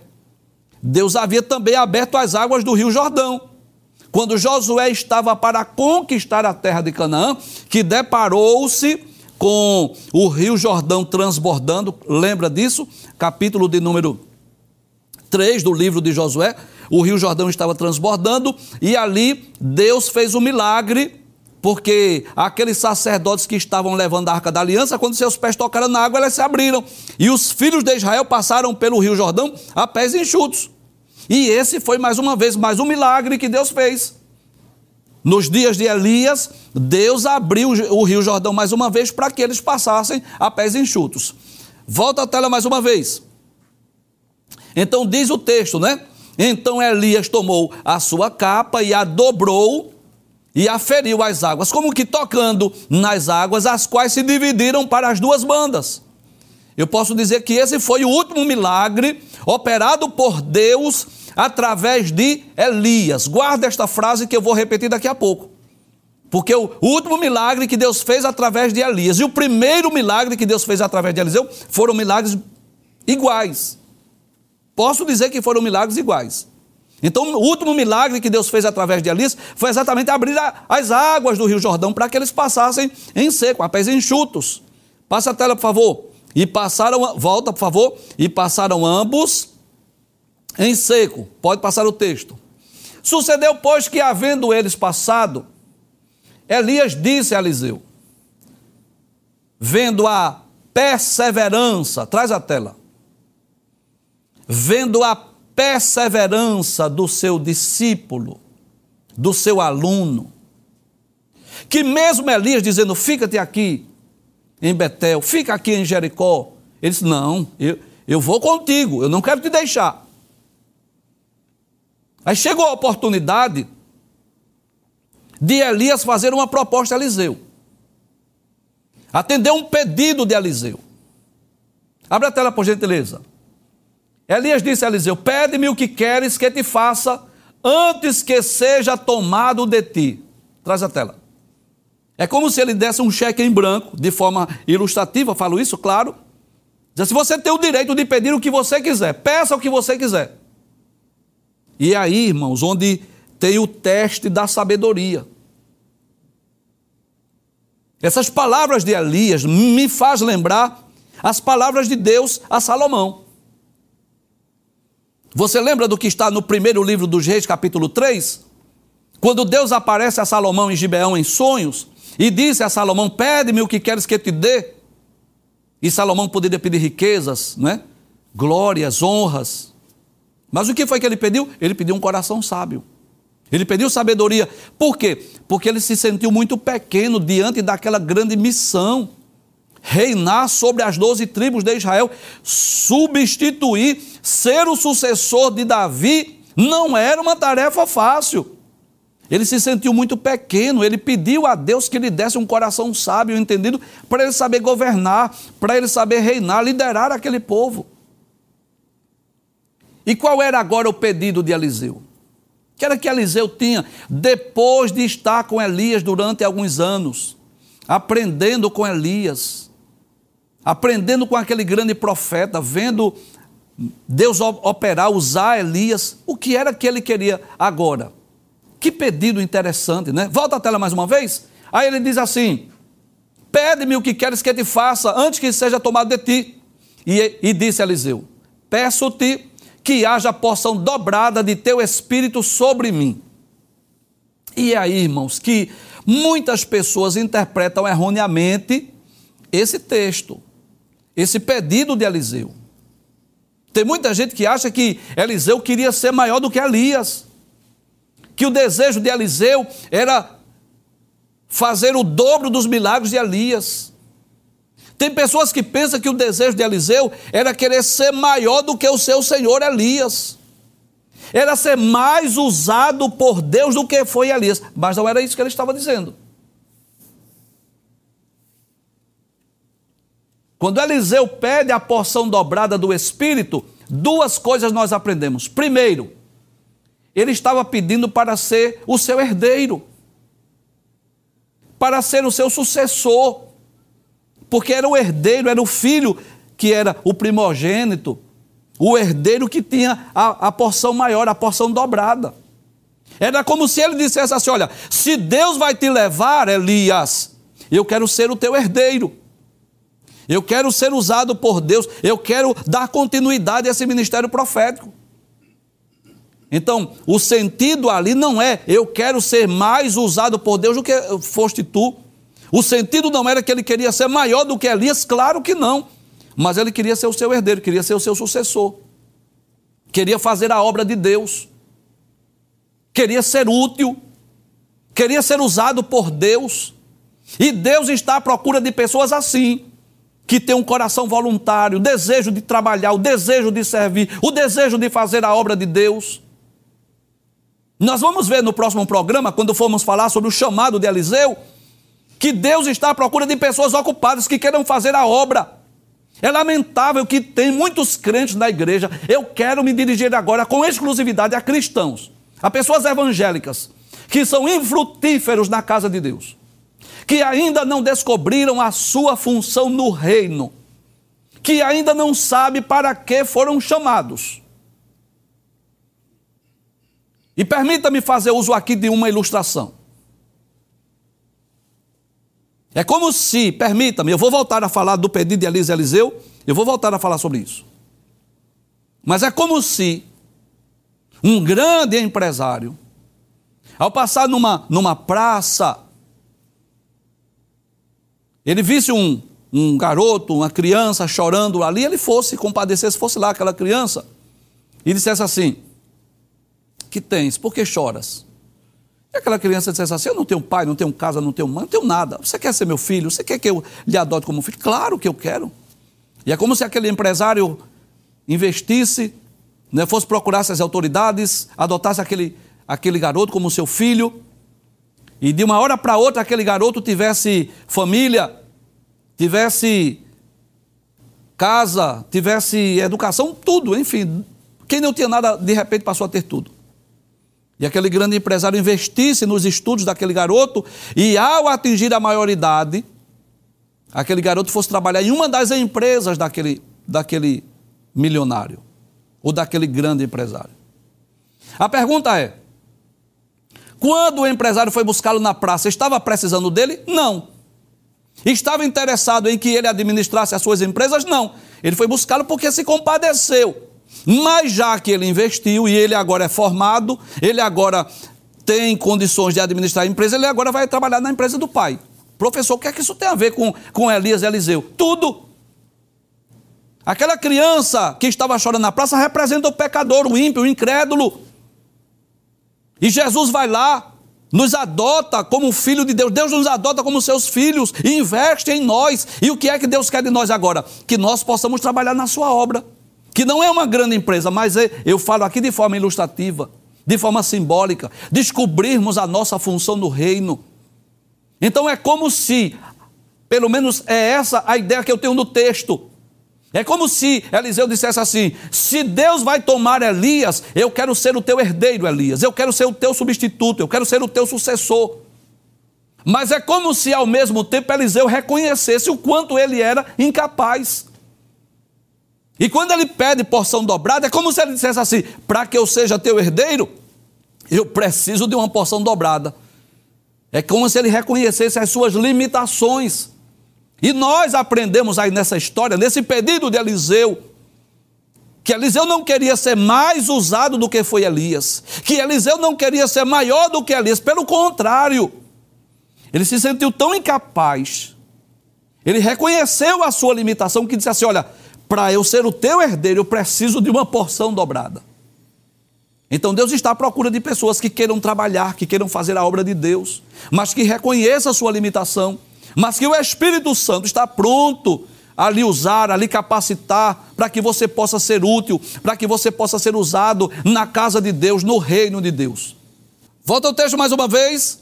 [0.81, 3.41] Deus havia também aberto as águas do Rio Jordão.
[4.11, 7.35] Quando Josué estava para conquistar a terra de Canaã,
[7.67, 12.87] que deparou-se com o Rio Jordão transbordando, lembra disso?
[13.17, 14.19] Capítulo de número
[15.29, 16.55] 3 do livro de Josué.
[16.89, 21.19] O Rio Jordão estava transbordando e ali Deus fez um milagre,
[21.61, 25.99] porque aqueles sacerdotes que estavam levando a arca da aliança, quando seus pés tocaram na
[25.99, 26.83] água, elas se abriram.
[27.17, 30.69] E os filhos de Israel passaram pelo Rio Jordão a pés enxutos.
[31.27, 34.15] E esse foi mais uma vez mais um milagre que Deus fez.
[35.25, 39.59] Nos dias de Elias, Deus abriu o Rio Jordão mais uma vez para que eles
[39.59, 41.33] passassem a pés enxutos.
[41.87, 43.23] Volta a tela mais uma vez.
[44.75, 45.99] Então diz o texto, né?
[46.37, 49.95] Então Elias tomou a sua capa e a dobrou
[50.53, 55.19] e aferiu as águas, como que tocando nas águas, as quais se dividiram para as
[55.19, 56.03] duas bandas.
[56.77, 63.27] Eu posso dizer que esse foi o último milagre operado por Deus através de Elias.
[63.27, 65.49] Guarda esta frase que eu vou repetir daqui a pouco.
[66.29, 70.45] Porque o último milagre que Deus fez através de Elias e o primeiro milagre que
[70.45, 72.37] Deus fez através de Eliseu foram milagres
[73.07, 73.77] iguais.
[74.75, 76.47] Posso dizer que foram milagres iguais.
[77.01, 80.35] Então, o último milagre que Deus fez através de Elias foi exatamente abrir
[80.67, 84.63] as águas do Rio Jordão para que eles passassem em seco, a pés enxutos.
[85.07, 86.05] Passa a tela, por favor.
[86.33, 87.95] E passaram, volta, por favor.
[88.17, 89.54] E passaram ambos
[90.57, 91.27] em seco.
[91.41, 92.37] Pode passar o texto.
[93.01, 95.45] Sucedeu, pois, que havendo eles passado,
[96.47, 97.81] Elias disse a Eliseu,
[99.59, 100.41] vendo a
[100.73, 102.75] perseverança, traz a tela,
[104.47, 105.15] vendo a
[105.55, 108.39] perseverança do seu discípulo,
[109.17, 110.33] do seu aluno,
[111.69, 113.85] que mesmo Elias dizendo, fica-te aqui
[114.61, 119.21] em Betel, fica aqui em Jericó, ele disse, não, eu, eu vou contigo, eu não
[119.21, 120.04] quero te deixar.
[122.25, 123.67] Aí chegou a oportunidade
[125.39, 127.37] de Elias fazer uma proposta a Eliseu.
[129.13, 130.79] atendeu um pedido de Eliseu.
[132.09, 133.21] Abre a tela, por gentileza.
[134.27, 137.23] Elias disse a Eliseu: Pede-me o que queres que te faça
[137.63, 140.23] antes que seja tomado de ti.
[140.63, 141.19] Traz a tela.
[142.17, 146.15] É como se ele desse um cheque em branco, de forma ilustrativa, falo isso, claro.
[146.95, 149.69] Diz assim: você tem o direito de pedir o que você quiser, peça o que
[149.69, 150.44] você quiser.
[151.79, 153.01] E é aí, irmãos, onde
[153.39, 155.25] tem o teste da sabedoria.
[158.01, 160.87] Essas palavras de Elias me faz lembrar
[161.21, 163.23] as palavras de Deus a Salomão.
[165.33, 168.45] Você lembra do que está no primeiro livro dos Reis, capítulo 3?
[169.19, 173.67] Quando Deus aparece a Salomão em Gibeão em sonhos e disse a Salomão: Pede-me o
[173.67, 174.75] que queres que te dê.
[175.81, 177.81] E Salomão poderia pedir riquezas, né?
[178.35, 179.73] glórias, honras.
[180.51, 181.49] Mas o que foi que ele pediu?
[181.59, 182.83] Ele pediu um coração sábio.
[183.51, 184.49] Ele pediu sabedoria.
[184.77, 185.23] Por quê?
[185.47, 189.09] Porque ele se sentiu muito pequeno diante daquela grande missão.
[189.81, 192.09] Reinar sobre as doze tribos de Israel,
[192.41, 198.57] substituir, ser o sucessor de Davi, não era uma tarefa fácil.
[199.29, 203.37] Ele se sentiu muito pequeno, ele pediu a Deus que lhe desse um coração sábio,
[203.37, 207.85] entendido, para ele saber governar, para ele saber reinar, liderar aquele povo.
[210.05, 212.01] E qual era agora o pedido de Eliseu?
[212.77, 217.37] Que era que Eliseu tinha depois de estar com Elias durante alguns anos,
[217.87, 219.71] aprendendo com Elias,
[220.63, 223.15] aprendendo com aquele grande profeta, vendo
[224.07, 228.11] Deus operar, usar Elias, o que era que ele queria agora?
[228.79, 230.29] Que pedido interessante, né?
[230.31, 231.47] Volta a tela mais uma vez.
[231.71, 232.69] Aí ele diz assim:
[233.51, 236.61] Pede-me o que queres que te faça antes que seja tomado de ti.
[237.05, 238.25] E, e disse Eliseu:
[238.69, 239.49] Peço-te
[239.85, 243.21] que haja porção dobrada de teu espírito sobre mim.
[244.57, 245.69] E é aí, irmãos, que
[246.03, 248.91] muitas pessoas interpretam erroneamente
[249.51, 250.41] esse texto,
[251.15, 252.51] esse pedido de Eliseu.
[253.71, 257.25] Tem muita gente que acha que Eliseu queria ser maior do que Elias,
[258.35, 260.39] que o desejo de Eliseu era
[261.47, 263.93] fazer o dobro dos milagres de Elias.
[264.97, 268.87] Tem pessoas que pensam que o desejo de Eliseu era querer ser maior do que
[268.87, 270.37] o seu senhor Elias.
[271.33, 274.61] Era ser mais usado por Deus do que foi Elias.
[274.75, 276.15] Mas não era isso que ele estava dizendo.
[280.57, 285.47] Quando Eliseu pede a porção dobrada do Espírito, duas coisas nós aprendemos.
[285.47, 286.13] Primeiro,
[287.13, 289.85] ele estava pedindo para ser o seu herdeiro,
[291.77, 293.44] para ser o seu sucessor
[294.49, 296.17] porque era o herdeiro, era o filho
[296.57, 298.17] que era o primogênito,
[298.79, 302.33] o herdeiro que tinha a, a porção maior, a porção dobrada.
[303.19, 307.35] Era como se ele dissesse assim: Olha, se Deus vai te levar, Elias,
[307.71, 309.13] eu quero ser o teu herdeiro.
[310.27, 314.91] Eu quero ser usado por Deus, eu quero dar continuidade a esse ministério profético.
[316.51, 320.93] Então, o sentido ali não é eu quero ser mais usado por Deus do que
[321.21, 321.95] foste tu.
[322.55, 325.89] O sentido não era que ele queria ser maior do que Elias, claro que não.
[326.37, 328.75] Mas ele queria ser o seu herdeiro, queria ser o seu sucessor.
[329.91, 331.49] Queria fazer a obra de Deus.
[332.93, 333.97] Queria ser útil.
[334.93, 336.73] Queria ser usado por Deus.
[337.37, 339.65] E Deus está à procura de pessoas assim,
[340.25, 344.77] que têm um coração voluntário, o desejo de trabalhar, o desejo de servir, o desejo
[344.77, 346.21] de fazer a obra de Deus.
[347.77, 351.37] Nós vamos ver no próximo programa, quando formos falar sobre o chamado de Eliseu,
[352.17, 355.55] que Deus está à procura de pessoas ocupadas que queiram fazer a obra.
[356.21, 358.89] É lamentável que tem muitos crentes na igreja.
[359.07, 363.69] Eu quero me dirigir agora com exclusividade a cristãos, a pessoas evangélicas,
[364.07, 366.37] que são infrutíferos na casa de Deus,
[367.05, 370.53] que ainda não descobriram a sua função no reino,
[371.43, 374.41] que ainda não sabe para que foram chamados.
[377.37, 379.74] E permita-me fazer uso aqui de uma ilustração.
[382.75, 386.53] É como se, permita-me, eu vou voltar a falar do pedido de Elisa Eliseu, eu
[386.53, 387.65] vou voltar a falar sobre isso.
[389.01, 390.03] Mas é como se
[391.23, 392.77] um grande empresário,
[393.79, 395.79] ao passar numa, numa praça,
[398.45, 399.21] ele visse um,
[399.53, 404.05] um garoto, uma criança chorando ali, ele fosse compadecesse, fosse lá aquela criança,
[404.85, 405.55] e dissesse assim:
[406.89, 407.37] Que tens?
[407.37, 408.25] Por que choras?
[409.15, 411.61] E aquela criança dissesse assim: Eu não tenho pai, não tenho casa, não tenho mãe,
[411.61, 412.19] não tenho nada.
[412.21, 413.09] Você quer ser meu filho?
[413.09, 414.59] Você quer que eu lhe adote como filho?
[414.59, 415.49] Claro que eu quero.
[416.25, 417.57] E é como se aquele empresário
[418.27, 419.13] investisse,
[419.71, 422.35] né, fosse procurar as autoridades, adotasse aquele,
[422.67, 424.21] aquele garoto como seu filho,
[425.21, 428.35] e de uma hora para outra aquele garoto tivesse família,
[429.15, 430.01] tivesse
[431.37, 434.25] casa, tivesse educação, tudo, enfim.
[434.67, 436.54] Quem não tinha nada, de repente passou a ter tudo.
[437.59, 440.63] E aquele grande empresário investisse nos estudos daquele garoto
[440.95, 442.83] e, ao atingir a maioridade,
[443.93, 447.43] aquele garoto fosse trabalhar em uma das empresas daquele, daquele
[447.93, 448.59] milionário
[449.23, 450.51] ou daquele grande empresário.
[451.57, 452.33] A pergunta é:
[453.79, 456.81] quando o empresário foi buscá-lo na praça, estava precisando dele?
[456.85, 457.29] Não.
[458.25, 461.05] Estava interessado em que ele administrasse as suas empresas?
[461.05, 461.33] Não.
[461.63, 463.74] Ele foi buscá-lo porque se compadeceu.
[464.05, 467.87] Mas já que ele investiu e ele agora é formado, ele agora
[468.45, 471.79] tem condições de administrar a empresa, ele agora vai trabalhar na empresa do pai.
[472.17, 474.61] Professor, o que é que isso tem a ver com, com Elias e Eliseu?
[474.77, 475.25] Tudo.
[476.85, 481.21] Aquela criança que estava chorando na praça representa o pecador, o ímpio, o incrédulo.
[482.79, 483.93] E Jesus vai lá,
[484.31, 486.11] nos adota como filho de Deus.
[486.11, 489.07] Deus nos adota como seus filhos e investe em nós.
[489.19, 490.63] E o que é que Deus quer de nós agora?
[490.85, 492.63] Que nós possamos trabalhar na sua obra
[493.15, 496.51] que não é uma grande empresa, mas é, eu falo aqui de forma ilustrativa,
[496.85, 500.43] de forma simbólica, descobrirmos a nossa função no reino.
[501.39, 502.57] Então é como se,
[503.29, 505.89] pelo menos é essa a ideia que eu tenho no texto.
[506.53, 511.21] É como se Eliseu dissesse assim: se Deus vai tomar Elias, eu quero ser o
[511.21, 514.97] teu herdeiro, Elias, eu quero ser o teu substituto, eu quero ser o teu sucessor.
[516.03, 520.93] Mas é como se ao mesmo tempo Eliseu reconhecesse o quanto ele era incapaz.
[522.39, 525.65] E quando ele pede porção dobrada, é como se ele dissesse assim: para que eu
[525.65, 526.69] seja teu herdeiro,
[527.49, 529.33] eu preciso de uma porção dobrada.
[530.31, 533.09] É como se ele reconhecesse as suas limitações.
[533.81, 537.21] E nós aprendemos aí nessa história, nesse pedido de Eliseu,
[538.43, 542.87] que Eliseu não queria ser mais usado do que foi Elias, que Eliseu não queria
[542.87, 545.11] ser maior do que Elias, pelo contrário,
[546.13, 547.95] ele se sentiu tão incapaz,
[548.85, 551.25] ele reconheceu a sua limitação que disse assim: Olha,
[551.67, 554.81] para eu ser o teu herdeiro, eu preciso de uma porção dobrada.
[556.09, 559.43] Então Deus está à procura de pessoas que queiram trabalhar, que queiram fazer a obra
[559.43, 562.19] de Deus, mas que reconheçam a sua limitação,
[562.55, 567.41] mas que o Espírito Santo está pronto a lhe usar, a lhe capacitar, para que
[567.41, 571.57] você possa ser útil, para que você possa ser usado na casa de Deus, no
[571.57, 572.55] reino de Deus.
[573.23, 574.59] Volta ao texto mais uma vez.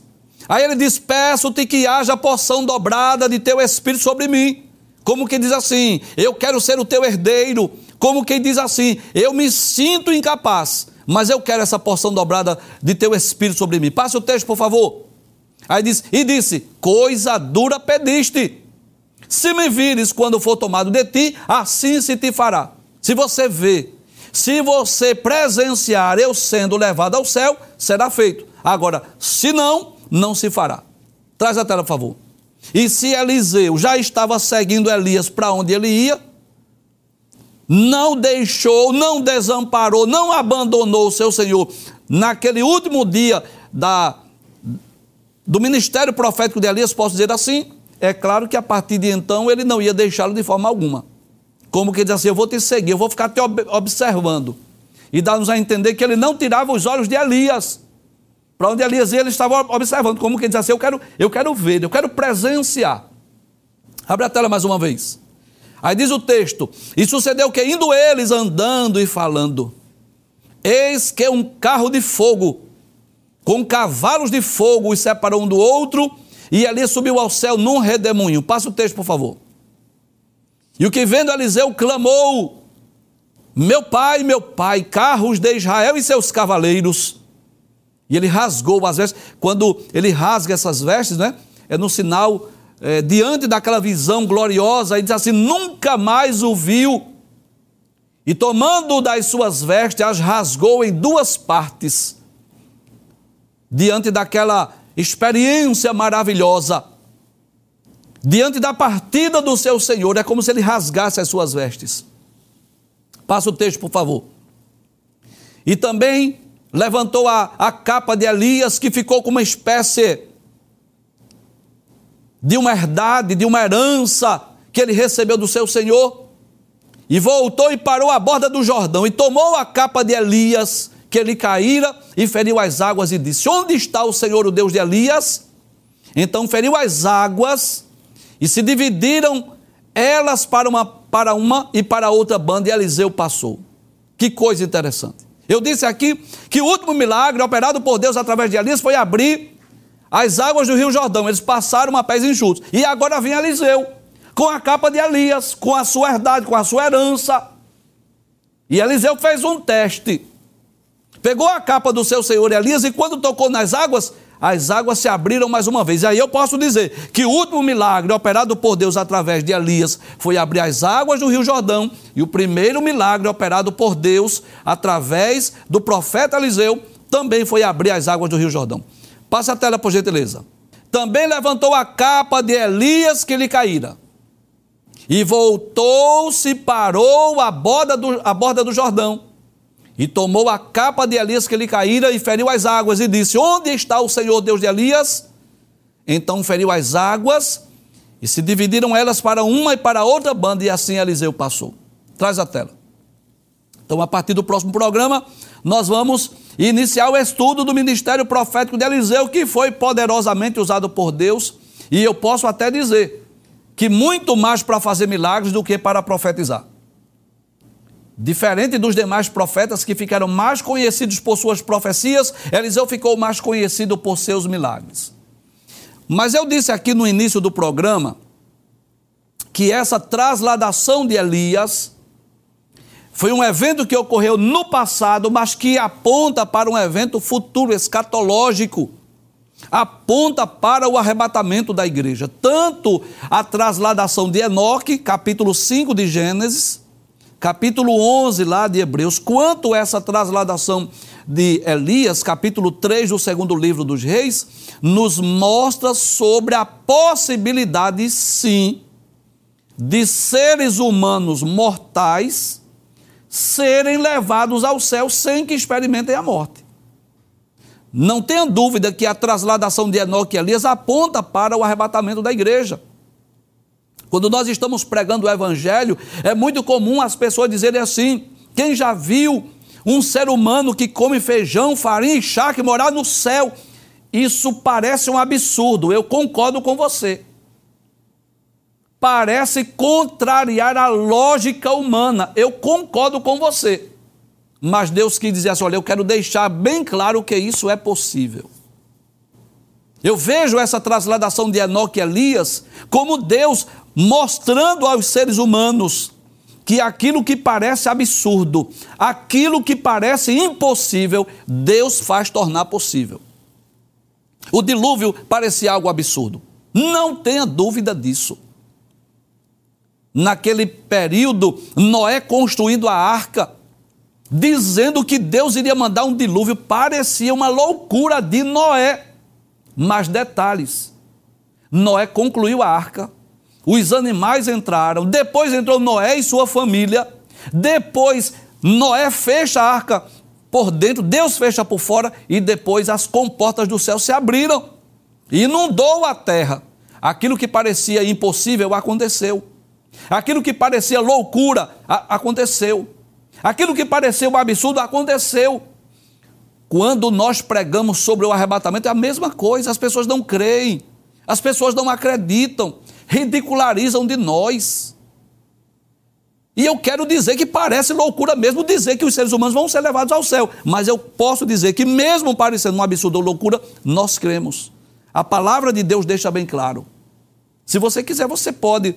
[0.47, 4.63] Aí ele diz: Peço-te que haja porção dobrada de teu espírito sobre mim.
[5.03, 7.69] Como quem diz assim, eu quero ser o teu herdeiro.
[7.99, 12.95] Como quem diz assim, eu me sinto incapaz, mas eu quero essa porção dobrada de
[12.95, 13.91] teu espírito sobre mim.
[13.91, 15.03] Passe o texto, por favor.
[15.67, 18.61] Aí diz, e disse: Coisa dura pediste.
[19.27, 22.71] Se me vires quando for tomado de ti, assim se te fará.
[23.01, 23.89] Se você vê,
[24.31, 28.45] se você presenciar eu sendo levado ao céu, será feito.
[28.63, 30.83] Agora, se não, não se fará.
[31.37, 32.22] Traz a tela, por favor.
[32.71, 36.19] E se Eliseu já estava seguindo Elias para onde ele ia,
[37.67, 41.67] não deixou, não desamparou, não abandonou o seu Senhor
[42.07, 44.17] naquele último dia da,
[45.45, 49.49] do ministério profético de Elias, posso dizer assim, é claro que a partir de então
[49.49, 51.05] ele não ia deixá-lo de forma alguma.
[51.71, 54.55] Como que diz assim, eu vou te seguir, eu vou ficar te observando.
[55.11, 57.79] E dá-nos a entender que ele não tirava os olhos de Elias.
[58.63, 61.53] Para onde Elias ia, ele estava observando, como quem diz assim, eu quero, eu quero
[61.53, 63.09] ver, eu quero presenciar.
[64.07, 65.19] Abre a tela mais uma vez.
[65.81, 69.75] Aí diz o texto: E sucedeu que, indo eles andando e falando,
[70.63, 72.61] eis que um carro de fogo,
[73.43, 76.09] com cavalos de fogo, os separou um do outro,
[76.49, 78.41] e ali subiu ao céu num redemoinho.
[78.41, 79.35] Passa o texto, por favor.
[80.79, 82.63] E o que vendo Eliseu clamou:
[83.53, 87.22] Meu pai, meu pai, carros de Israel e seus cavaleiros.
[88.13, 89.19] E ele rasgou as vestes.
[89.39, 91.33] Quando ele rasga essas vestes, né?
[91.67, 92.47] É no sinal,
[92.79, 97.07] é, diante daquela visão gloriosa, e diz assim: nunca mais o viu.
[98.23, 102.17] E tomando das suas vestes, as rasgou em duas partes.
[103.71, 106.83] Diante daquela experiência maravilhosa,
[108.23, 112.05] diante da partida do seu Senhor, é como se ele rasgasse as suas vestes.
[113.25, 114.25] Passa o texto, por favor.
[115.65, 116.42] E também
[116.73, 120.21] levantou a, a capa de Elias, que ficou como uma espécie
[122.41, 126.23] de uma herdade, de uma herança que ele recebeu do seu Senhor,
[127.07, 131.19] e voltou e parou à borda do Jordão, e tomou a capa de Elias, que
[131.19, 134.79] ele caíra, e feriu as águas, e disse: Onde está o Senhor, o Deus de
[134.79, 135.47] Elias?
[136.15, 137.85] Então feriu as águas,
[138.41, 139.53] e se dividiram
[139.93, 143.59] elas para uma, para uma e para outra banda, e Eliseu passou.
[144.17, 145.22] Que coisa interessante.
[145.47, 146.15] Eu disse aqui
[146.49, 149.57] que o último milagre operado por Deus através de Elias foi abrir
[150.09, 151.27] as águas do Rio Jordão.
[151.27, 152.63] Eles passaram a pés enxutos.
[152.71, 153.87] E agora vem Eliseu.
[154.35, 157.49] com a capa de Elias, com a sua herdade, com a sua herança.
[158.69, 160.25] E Eliseu fez um teste.
[161.21, 164.13] Pegou a capa do seu senhor Elias e quando tocou nas águas,
[164.43, 166.03] as águas se abriram mais uma vez.
[166.03, 169.97] E aí eu posso dizer que o último milagre operado por Deus através de Elias
[170.19, 171.89] foi abrir as águas do Rio Jordão.
[172.13, 178.09] E o primeiro milagre operado por Deus através do profeta Eliseu também foi abrir as
[178.09, 178.83] águas do Rio Jordão.
[179.29, 180.43] Passa a tela, por gentileza.
[180.91, 183.97] Também levantou a capa de Elias que lhe caíra.
[185.07, 189.32] E voltou-se, parou à borda, do, à borda do Jordão
[189.97, 193.37] e tomou a capa de Elias que lhe caíra e feriu as águas e disse:
[193.37, 195.29] Onde está o Senhor Deus de Elias?
[196.07, 197.63] Então feriu as águas
[198.21, 201.73] e se dividiram elas para uma e para outra banda, e assim Eliseu passou.
[202.17, 202.71] Traz a tela.
[203.85, 205.25] Então, a partir do próximo programa,
[205.63, 211.11] nós vamos iniciar o estudo do ministério profético de Eliseu, que foi poderosamente usado por
[211.11, 211.55] Deus,
[211.91, 213.27] e eu posso até dizer
[213.75, 216.65] que muito mais para fazer milagres do que para profetizar.
[218.17, 223.97] Diferente dos demais profetas que ficaram mais conhecidos por suas profecias, Eliseu ficou mais conhecido
[223.97, 225.13] por seus milagres.
[226.07, 228.17] Mas eu disse aqui no início do programa
[229.51, 231.93] que essa trasladação de Elias
[233.11, 238.89] foi um evento que ocorreu no passado, mas que aponta para um evento futuro, escatológico.
[239.71, 242.27] Aponta para o arrebatamento da igreja.
[242.27, 246.82] Tanto a trasladação de Enoque, capítulo 5 de Gênesis,
[247.43, 250.87] capítulo 11 lá de Hebreus, quanto essa trasladação
[251.27, 254.47] de Elias, capítulo 3 do segundo livro dos reis,
[254.81, 258.83] nos mostra sobre a possibilidade, sim,
[259.77, 262.61] de seres humanos mortais
[263.27, 266.63] serem levados ao céu sem que experimentem a morte.
[267.91, 272.31] Não tenha dúvida que a trasladação de Enoque e Elias aponta para o arrebatamento da
[272.31, 272.79] igreja.
[274.13, 278.93] Quando nós estamos pregando o Evangelho, é muito comum as pessoas dizerem assim: quem já
[278.93, 279.49] viu
[279.83, 283.51] um ser humano que come feijão, farinha e que morar no céu?
[284.13, 287.25] Isso parece um absurdo, eu concordo com você.
[288.99, 293.89] Parece contrariar a lógica humana, eu concordo com você.
[294.61, 298.47] Mas Deus quis dizer assim: olha, eu quero deixar bem claro que isso é possível.
[300.03, 303.65] Eu vejo essa trasladação de Enoque e Elias como Deus
[303.95, 306.11] mostrando aos seres humanos
[306.65, 313.21] que aquilo que parece absurdo, aquilo que parece impossível, Deus faz tornar possível.
[314.51, 316.41] O dilúvio parecia algo absurdo.
[316.73, 318.37] Não tenha dúvida disso.
[320.13, 323.51] Naquele período, Noé construindo a arca,
[324.29, 329.07] dizendo que Deus iria mandar um dilúvio, parecia uma loucura de Noé.
[329.75, 330.93] Mas detalhes:
[331.71, 333.11] Noé concluiu a arca,
[333.65, 337.07] os animais entraram, depois entrou Noé e sua família,
[337.51, 340.03] depois Noé fecha a arca
[340.51, 344.69] por dentro, Deus fecha por fora e depois as comportas do céu se abriram
[345.31, 346.61] e inundou a terra.
[347.01, 349.43] Aquilo que parecia impossível aconteceu.
[350.09, 352.87] Aquilo que parecia loucura aconteceu.
[353.41, 355.63] Aquilo que parecia um absurdo aconteceu.
[356.69, 360.81] Quando nós pregamos sobre o arrebatamento, é a mesma coisa, as pessoas não creem,
[361.27, 364.95] as pessoas não acreditam, ridicularizam de nós.
[366.55, 369.81] E eu quero dizer que parece loucura mesmo dizer que os seres humanos vão ser
[369.81, 370.49] levados ao céu.
[370.63, 374.71] Mas eu posso dizer que, mesmo parecendo um absurdo ou loucura, nós cremos.
[375.13, 376.85] A palavra de Deus deixa bem claro.
[377.65, 378.95] Se você quiser, você pode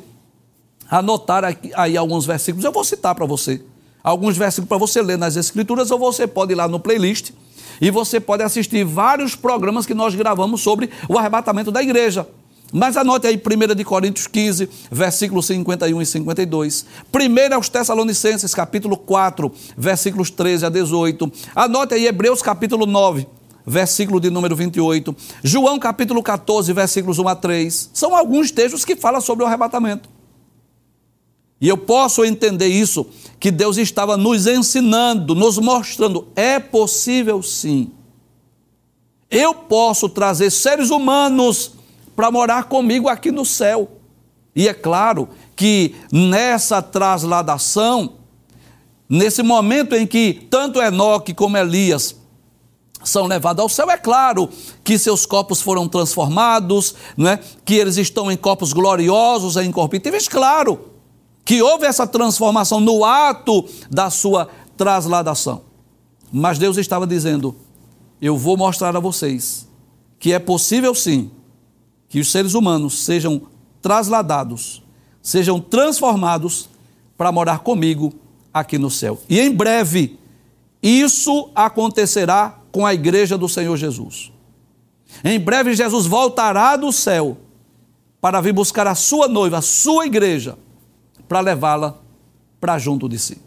[0.91, 2.65] anotar aqui, aí alguns versículos.
[2.65, 3.63] Eu vou citar para você.
[4.03, 7.33] Alguns versículos para você ler nas Escrituras, ou você pode ir lá no playlist
[7.81, 12.27] e você pode assistir vários programas que nós gravamos sobre o arrebatamento da igreja.
[12.73, 16.87] Mas anote aí 1 de Coríntios 15, versículos 51 e 52.
[17.15, 21.31] 1 aos Tessalonicenses, capítulo 4, versículos 13 a 18.
[21.55, 23.27] Anote aí Hebreus capítulo 9,
[23.65, 25.15] versículo de número 28.
[25.45, 27.91] João capítulo 14, versículos 1 a 3.
[27.93, 30.09] São alguns textos que falam sobre o arrebatamento.
[31.61, 33.07] E eu posso entender isso,
[33.39, 37.93] que Deus estava nos ensinando, nos mostrando, é possível sim.
[39.31, 41.73] Eu posso trazer seres humanos
[42.17, 43.93] para morar comigo aqui no céu.
[44.55, 48.15] E é claro que nessa trasladação,
[49.07, 52.17] nesse momento em que tanto Enoque como Elias
[53.05, 54.49] são levados ao céu, é claro
[54.83, 57.39] que seus corpos foram transformados, é?
[57.65, 60.97] que eles estão em corpos gloriosos, em incorruptíveis, claro
[61.45, 65.63] que houve essa transformação no ato da sua trasladação.
[66.33, 67.55] Mas Deus estava dizendo:
[68.21, 69.69] Eu vou mostrar a vocês
[70.19, 71.31] que é possível sim
[72.09, 73.43] que os seres humanos sejam
[73.83, 74.83] trasladados
[75.27, 76.69] sejam transformados
[77.19, 78.15] para morar comigo
[78.55, 79.21] aqui no céu.
[79.29, 80.17] E em breve,
[80.81, 84.31] isso acontecerá com a igreja do Senhor Jesus.
[85.25, 87.39] Em breve, Jesus voltará do céu
[88.21, 90.57] para vir buscar a sua noiva, a sua igreja,
[91.27, 91.99] para levá-la
[92.61, 93.46] para junto de si.